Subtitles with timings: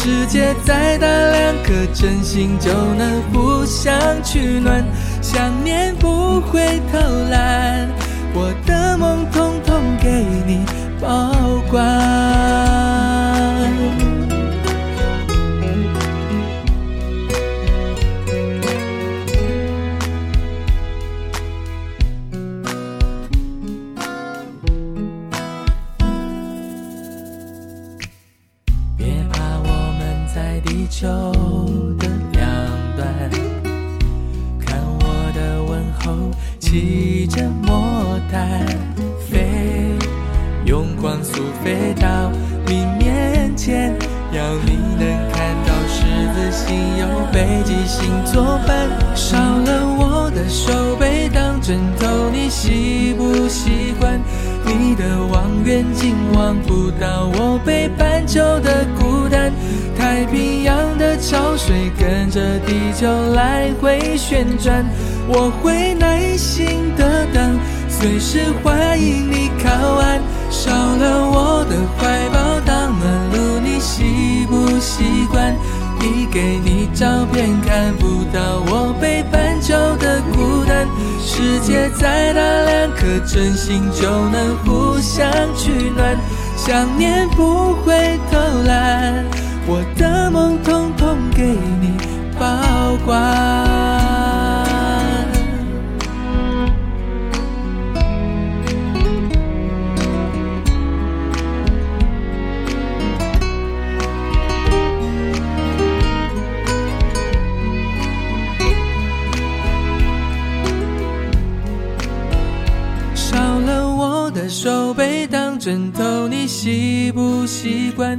[0.00, 4.84] 世界再大，两颗真心就能互相取暖。
[5.20, 7.88] 想念不会偷懒，
[8.32, 10.64] 我的梦统统给你
[11.00, 11.34] 保
[11.68, 13.17] 管。
[61.68, 64.82] 水跟着地球来回旋转，
[65.28, 67.58] 我会耐心的等，
[67.90, 70.18] 随时欢迎你靠岸。
[70.48, 75.54] 少了我的怀抱当暖炉，你习不习惯？
[76.00, 80.88] 一给你照片看不到我北半球的孤单。
[81.20, 86.16] 世界再大，两颗真心就能互相取暖。
[86.56, 89.37] 想念不会偷懒。
[89.70, 91.92] 我的梦统统给你
[92.38, 93.14] 保管。
[113.14, 118.18] 少了我的手背当枕头，你习不习惯？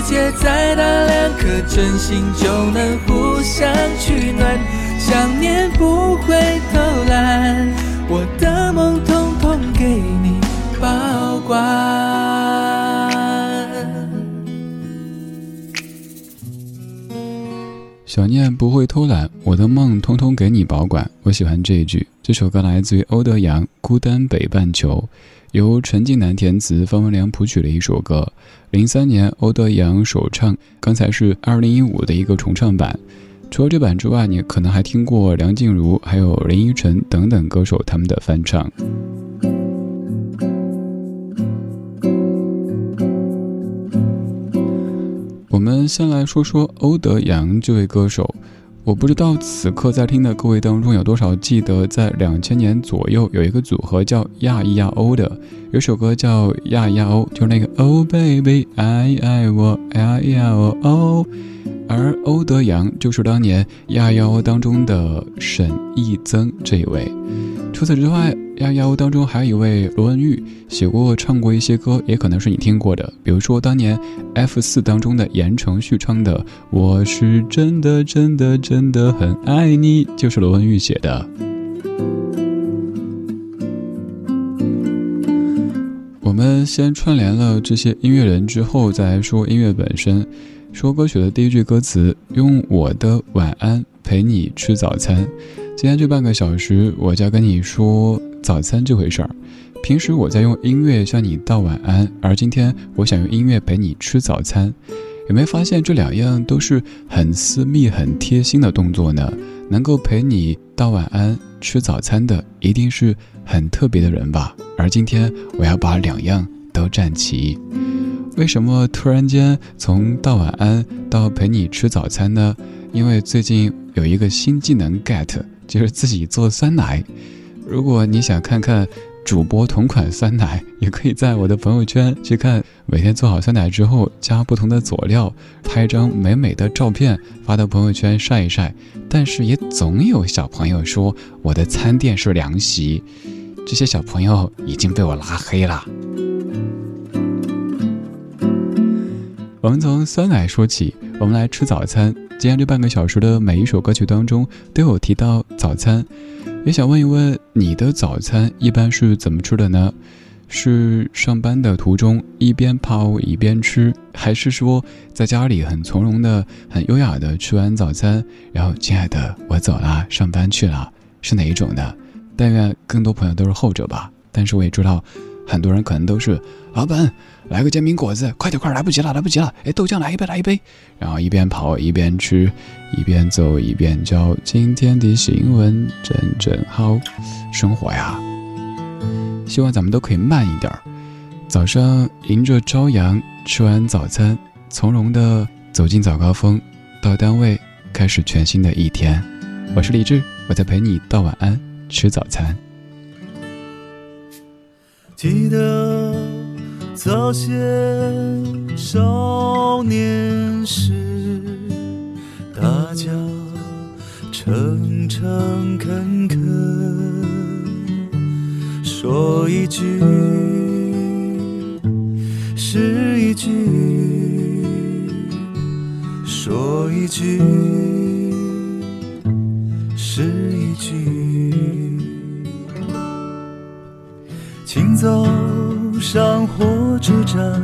[0.00, 4.58] 世界再大，两颗真心就能互相取暖。
[4.98, 6.34] 想念不会
[6.72, 7.68] 偷懒，
[8.08, 9.84] 我的梦统统给
[10.22, 10.40] 你
[10.80, 11.58] 保管。
[18.06, 21.10] 想念不会偷懒，我的梦统统给你保管。
[21.24, 22.06] 我喜欢这一句。
[22.22, 25.06] 这首歌来自于欧德阳，《孤单北半球》。
[25.52, 28.32] 由陈近南填词，方文良谱曲的一首歌。
[28.70, 32.96] 零三年，欧德阳首唱，刚才是二零一五的一个重唱版。
[33.50, 38.70] 除了这版之外，你可能还听过梁静茹、还有林依晨等等歌手他们的翻唱。
[45.48, 48.32] 我们先来说说欧德阳这位歌手。
[48.82, 55.30] 我不知道此刻在听的各位当中有多少记得，在两千年左右有一个组合叫亚裔亚欧的，
[55.70, 61.26] 有首歌叫亚亚欧，就是那个 Oh baby，爱爱我，呀呀哦哦。
[61.92, 67.10] 而欧德阳就是当年亚亚欧当中的沈义增这一位。
[67.72, 73.98] 除此之外，亚亚欧当中还有一位罗文玉，写过唱过一些歌，也可能是你听过的，比如说当年
[74.36, 76.38] F 四当中的言承旭唱的
[76.70, 81.28] 《我是真的真的真的很爱你》，就是罗文玉写的。
[86.20, 90.24] 我们先串联了这些音乐人之后，再来说音乐本身。
[90.72, 95.26] 说歌曲的第一句歌词，用我的晚安陪你吃早餐。
[95.76, 99.30] 今天这半个小时，我就要跟你说早餐这回事儿。
[99.82, 104.72] 平时我在用音乐向你道晚安，而今天我想用音乐陪你吃早餐。
[105.28, 109.32] 有没有发现这两样都是很私密、很贴心的动作呢？
[109.68, 113.14] 能够陪你道晚安、吃早餐的，一定是
[113.44, 114.54] 很特别的人吧？
[114.76, 117.58] 而今天我要把两样都占齐。
[118.36, 122.56] 为什么突然间从道晚安到陪你吃早餐呢？
[122.92, 125.40] 因为最近有一个新技能 get。
[125.66, 127.00] 就是自己做酸奶，
[127.64, 128.84] 如果你想看看
[129.24, 132.60] 主播同款酸奶，也可以在我的朋友圈去看。
[132.86, 135.32] 每天做好酸奶之后，加不同的佐料，
[135.62, 138.74] 拍一张美美的照片发到朋友圈晒一晒。
[139.08, 143.00] 但是也总有小朋友说我的餐垫是凉席，
[143.64, 145.84] 这些小朋友已经被我拉黑了。
[149.62, 152.14] 我们从酸奶说起，我们来吃早餐。
[152.38, 156.02] 今天这半个小时的每一首歌曲当中都有提到早餐，
[156.64, 159.92] 也想问一问你的早餐一般是怎么吃的呢？
[160.48, 168.24] 是上班的途中一边跑一边吃，还是说在家里很从容的、很优雅的吃完早餐，
[168.54, 170.90] 然后亲爱的我走了，上班去了，
[171.20, 171.94] 是哪一种呢？
[172.34, 174.10] 但愿更多朋友都是后者吧。
[174.32, 175.04] 但是我也知道，
[175.46, 176.40] 很多人可能都是
[176.72, 177.12] 老板。
[177.50, 179.52] 来个煎饼果子，快点快点，来不及了，来不及了！
[179.64, 180.58] 哎，豆浆来一杯，来一杯。
[181.00, 182.50] 然后一边跑一边吃，
[182.96, 184.36] 一边走一边叫。
[184.44, 187.00] 今天的新闻真真好，
[187.52, 188.16] 生活呀，
[189.48, 190.72] 希望咱们都可以慢一点。
[191.48, 194.38] 早上迎着朝阳，吃完早餐，
[194.68, 196.60] 从容的走进早高峰，
[197.02, 197.60] 到单位
[197.92, 199.20] 开始全新的一天。
[199.74, 202.56] 我是李志，我在陪你道晚安，吃早餐。
[205.16, 205.89] 记得。
[207.02, 207.48] 早先
[208.76, 210.92] 少年时，
[212.54, 213.06] 大家
[214.30, 216.38] 诚诚恳恳，
[218.84, 219.98] 说一句
[222.54, 223.48] 是一句，
[226.26, 227.40] 说一句
[229.96, 231.19] 是一句，
[237.32, 237.62] 站，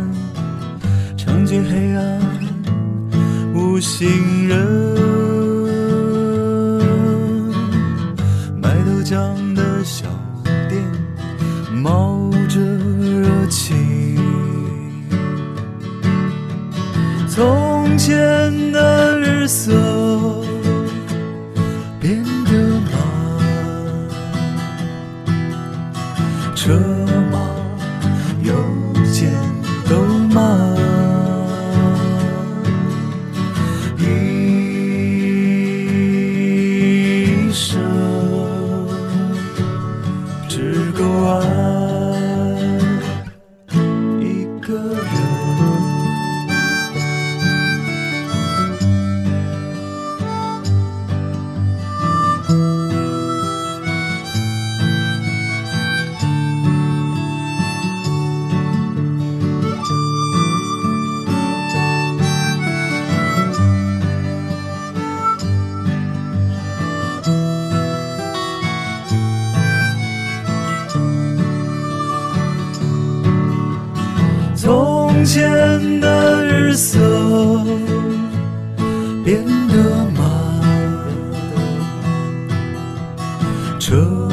[1.17, 2.21] 尝尽黑暗，
[3.53, 4.96] 无行人。
[83.87, 84.26] 车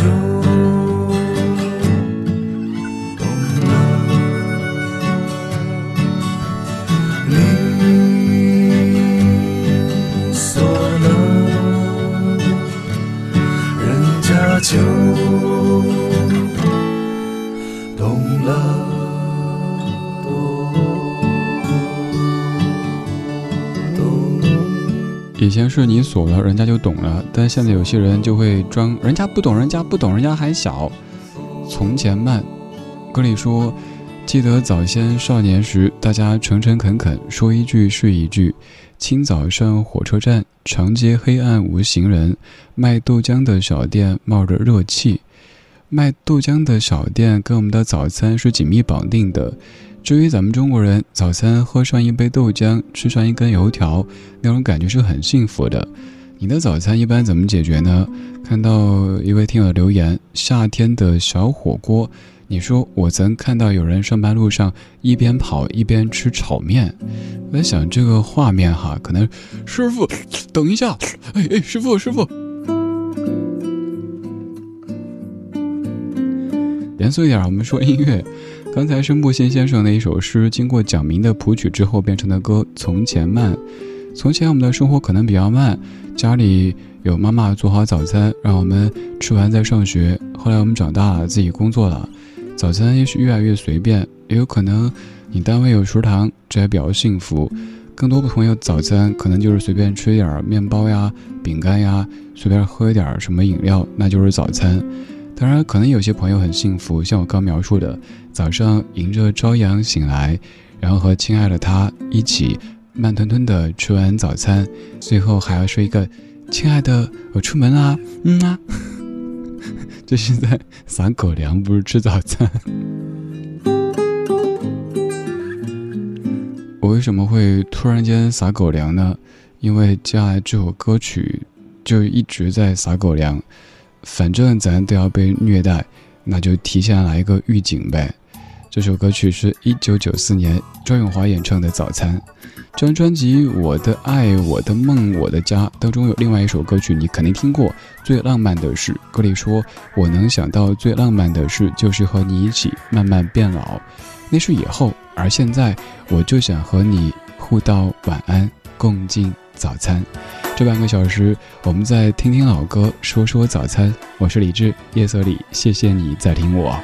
[0.00, 0.29] 家
[25.70, 30.90] 是你锁了，人家就懂了，但现在有些人就会装，人家不懂，人家不懂，人家还小。
[31.68, 32.44] 从前慢，
[33.12, 33.72] 歌里说，
[34.26, 38.54] 记得早先少年时，大家诚诚恳恳，说一句是一句。
[38.98, 42.36] 清早上火车站，长街黑暗无行人，
[42.74, 45.20] 卖豆浆的小店冒着热气。
[45.88, 49.54] 卖豆浆的小店跟我们的早餐是紧密绑定的。
[50.02, 54.04] 至于咱们中国人，早餐喝上一杯豆浆，吃上一根油条，
[54.40, 55.86] 那种感觉是很幸福的。
[56.38, 58.08] 你的早餐一般怎么解决呢？
[58.42, 62.10] 看到一位听友留言：夏天的小火锅。
[62.48, 66.92] 你说我曾看到有人上班路上一边跑一边吃炒面，
[67.52, 69.28] 我在想这个画面哈，可能
[69.64, 70.08] 师傅
[70.52, 70.98] 等一下，
[71.34, 72.26] 哎哎，师傅师傅。
[76.98, 78.24] 严肃一点，我们说音乐。
[78.72, 83.52] 刚才是木心先生的一首诗，经过蒋明的谱曲之后变成的歌《从前慢》。
[84.14, 85.76] 从前我们的生活可能比较慢，
[86.16, 90.18] 家里有妈妈做好早餐，让我们吃完再上学。
[90.38, 92.08] 后来我们长大了，自己工作了，
[92.54, 94.90] 早餐也许越来越随便，也有可能
[95.32, 97.50] 你单位有食堂，这还比较幸福。
[97.96, 101.12] 更多朋友早餐可能就是随便吃一点面包呀、
[101.42, 104.80] 饼干呀，随便喝一点什么饮料，那就是早餐。
[105.40, 107.98] 当然，可能有些朋友很幸福，像我刚描述的，
[108.30, 110.38] 早上迎着朝阳醒来，
[110.78, 112.58] 然后和亲爱的他一起
[112.92, 114.68] 慢吞吞的吃完早餐，
[115.00, 116.06] 最后还要说一个
[116.52, 118.58] “亲爱的，我出门啦”，嗯啊，
[120.04, 122.46] 这是在撒狗粮，不是吃早餐。
[126.82, 129.16] 我为什么会突然间撒狗粮呢？
[129.60, 131.40] 因为接下来这首歌曲
[131.82, 133.42] 就一直在撒狗粮。
[134.02, 135.84] 反正咱都要被虐待，
[136.24, 138.12] 那就提前来一个预警呗。
[138.70, 142.16] 这首歌曲是一九九四年周永华演唱的《早餐》。
[142.76, 147.68] 这张专辑《我的爱我的梦我的家》当中有另外一首歌曲，你肯定听过，
[148.04, 148.92] 《最浪漫的事》。
[149.10, 149.64] 歌里说
[149.96, 153.80] ：“我能想到最浪漫的事，就是和你一起慢慢变老。
[154.28, 155.74] 那是以后，而现在，
[156.08, 160.02] 我就想和你互道晚安，共进早餐。”
[160.56, 163.94] 这半个小时，我们再听听老歌，说说早餐。
[164.18, 166.78] 我是李志，夜色里，谢谢你在听我。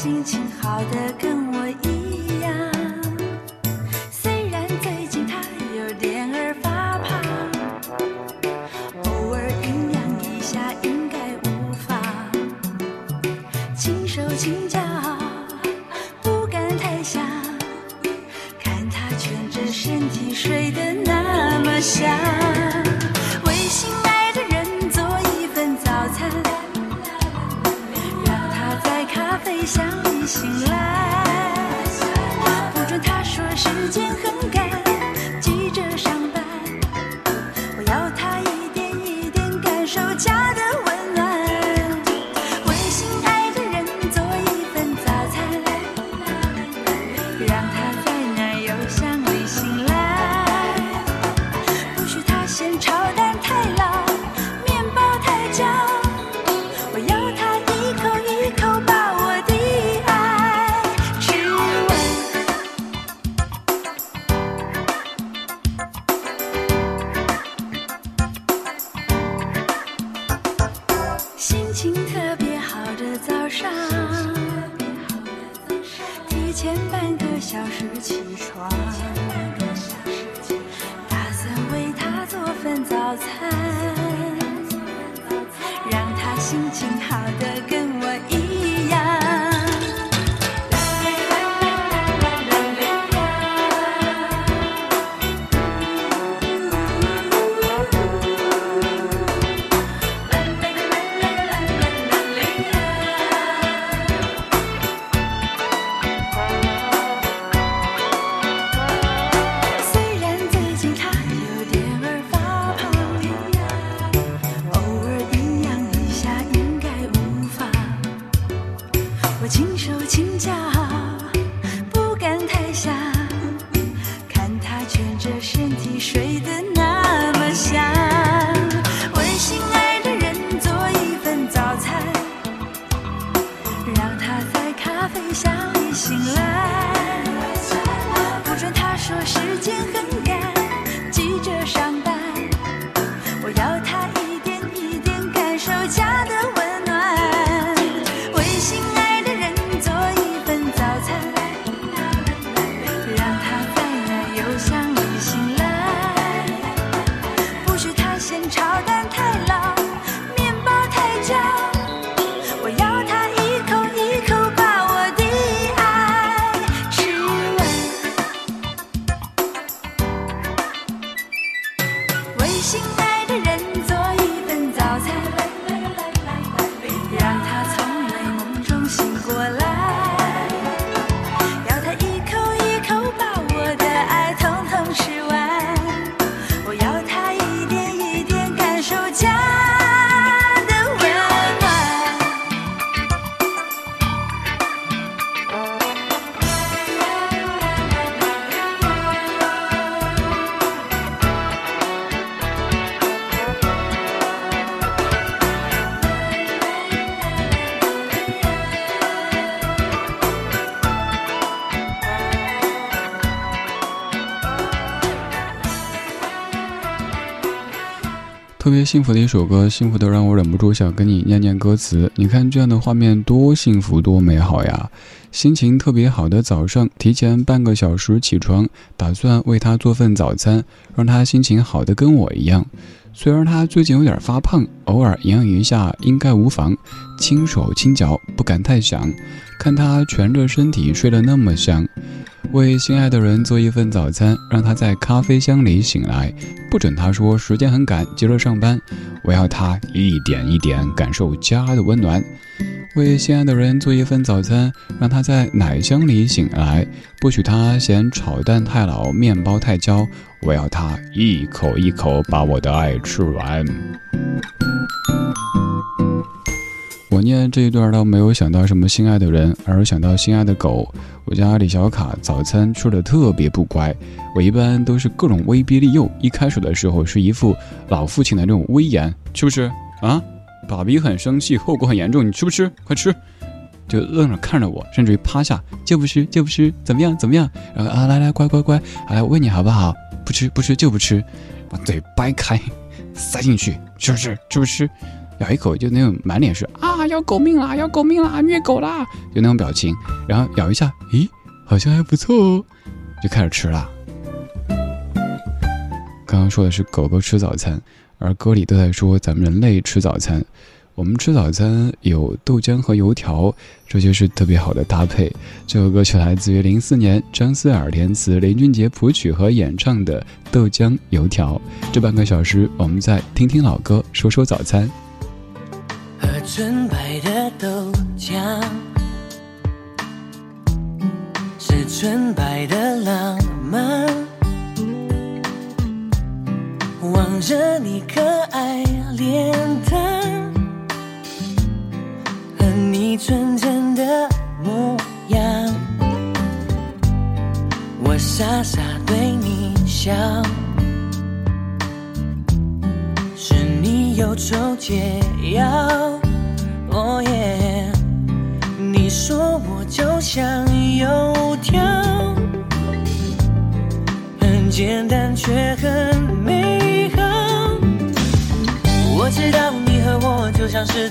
[0.00, 1.97] 心情好的跟我一样。
[30.68, 30.97] 里
[76.60, 78.68] 前半个小时起床
[81.08, 83.97] 打算为他做份早餐
[121.90, 122.94] 不敢太想，
[124.28, 126.27] 看他蜷着身体睡。
[218.68, 222.12] 特别幸福的一首歌，幸福的让我忍不住想跟你念念歌词。
[222.16, 224.90] 你看这样的画面多幸福多美好呀！
[225.32, 230.62] 心情特别好的早上，提前半个小时起床，打算为他做份早餐，
[230.94, 232.66] 让他心情好的跟我一样。
[233.20, 236.72] 虽然他最近有点发胖，偶尔营养一下应该无妨。
[237.18, 239.12] 轻手轻脚，不敢太想。
[239.58, 241.84] 看他蜷着身体睡得那么香，
[242.52, 246.32] 为心爱的人做一份早餐，让他在咖啡香里醒来。
[246.70, 248.80] 不准他说时间很赶，急着上班。
[249.24, 252.22] 我要他一点一点感受家的温暖。
[252.94, 256.86] 为心爱的人做一份早餐，让他在奶香里醒来。
[257.20, 260.06] 不许他嫌炒蛋太老，面包太焦。
[260.42, 263.64] 我要他一口一口把我的爱吃完。
[267.10, 270.92] 我念这一段倒没有想到什么心爱的人，而是想到心爱的狗。
[271.24, 273.94] 我家李小卡早餐吃的特别不乖，
[274.34, 276.08] 我一般都是各种威逼利诱。
[276.20, 277.54] 一开始的时候是一副
[277.88, 279.70] 老父亲的那种威严，吃不吃
[280.00, 280.22] 啊？
[280.68, 282.70] 爸比很生气，后果很严重，你吃不吃？
[282.84, 283.14] 快吃！
[283.88, 287.50] 就愣着看着我，甚至于趴下，就不吃就不吃，怎么样怎么样？
[287.74, 289.94] 然后啊来来乖乖乖，来喂你好不好？
[290.24, 291.24] 不吃不吃就不吃，
[291.70, 292.60] 把嘴掰开，
[293.14, 294.88] 塞进去，吃不吃吃不吃？
[295.40, 299.94] 咬一口就那种满脸是啊要狗命啦要狗命啦虐狗啦，就那种表情，
[300.28, 301.28] 然后咬一下，咦
[301.64, 302.64] 好像还不错哦，
[303.22, 303.88] 就开始吃了。
[306.26, 307.80] 刚刚说的是狗狗吃早餐，
[308.18, 310.44] 而歌里都在说咱们人类吃早餐。
[310.98, 313.54] 我们吃早餐有豆浆和油条，
[313.86, 315.32] 这就是特别好的搭配。
[315.64, 321.54] 这首歌曲来自于零四年张思尔填词、林俊杰谱曲和演唱的《豆浆油条》。
[321.92, 324.90] 这半个小时，我们再听听老歌，说说早餐。
[326.18, 328.60] 喝纯白的豆浆，
[331.60, 333.38] 是纯白的浪
[333.70, 334.04] 漫。
[337.12, 338.82] 望着你可爱
[339.16, 339.54] 脸
[339.88, 340.52] 蛋
[342.90, 344.02] 你纯真的
[344.64, 344.96] 模
[345.28, 345.40] 样，
[348.02, 350.10] 我傻傻对你笑。
[353.36, 355.20] 是你忧愁解
[355.52, 355.68] 药，
[356.90, 357.92] 哦耶！
[358.78, 360.64] 你说我就像
[360.96, 361.78] 油条，
[364.40, 367.22] 很简单却很美好。
[369.14, 371.10] 我知道你和我就像是，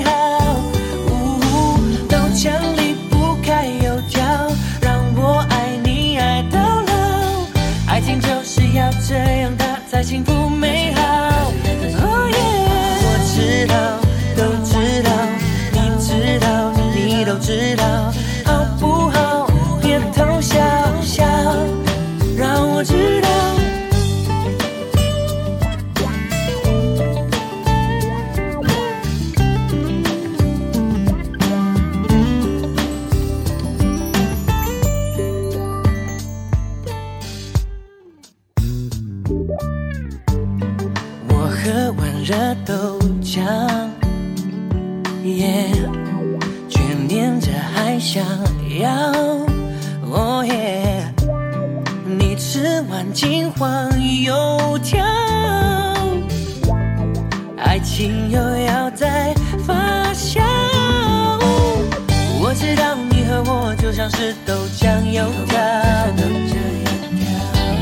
[42.23, 43.41] 热豆浆，
[45.23, 45.71] 耶，
[46.69, 48.23] 却念着还想
[48.79, 48.91] 要，
[50.03, 51.03] 哦耶，
[52.05, 53.89] 你吃完金黄
[54.21, 55.03] 油条，
[57.57, 59.33] 爱情又要再
[59.65, 60.41] 发酵。
[62.39, 65.59] 我知道你和我就像是豆浆油条，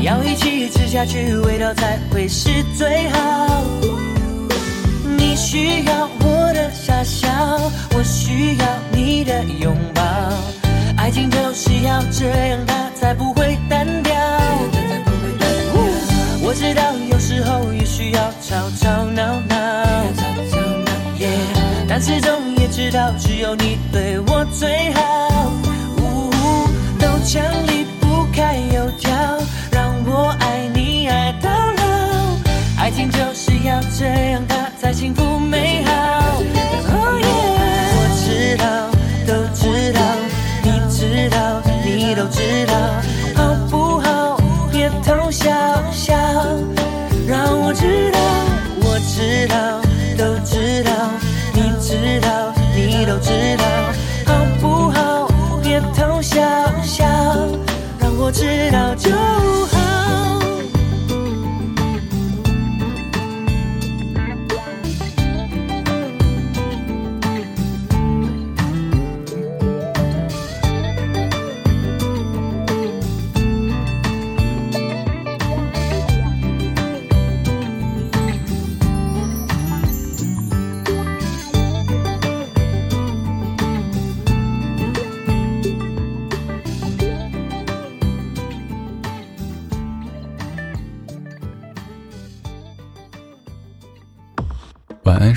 [0.02, 3.18] 要一起吃下去，味道才会是最好。
[5.52, 7.28] 你需要我的傻笑，
[7.96, 10.00] 我需要你的拥抱。
[10.96, 14.14] 爱情就是要这样，它才不会单调。
[16.40, 19.56] 我知道有时候也需要吵吵闹闹
[21.88, 25.52] 但始终也知道只有你对我最好。
[25.98, 26.30] 呜
[27.00, 29.12] 豆浆离不开油条，
[29.72, 32.38] 让我爱你爱到老。
[32.78, 35.92] 爱情就是要这样，它在幸福美好。
[36.88, 37.28] Oh yeah，
[37.96, 38.64] 我知道，
[39.26, 40.00] 都知道，
[40.62, 42.74] 你知道，你都知道，
[43.34, 44.40] 好不好？
[44.72, 45.50] 别偷笑
[45.92, 46.16] 笑，
[47.28, 48.18] 让我知道，
[48.80, 49.82] 我知道，
[50.16, 50.90] 都知道，
[51.52, 53.64] 你知道，你都知道，
[54.32, 55.28] 好不好？
[55.62, 56.40] 别偷笑
[56.82, 57.04] 笑，
[57.98, 59.10] 让我知道就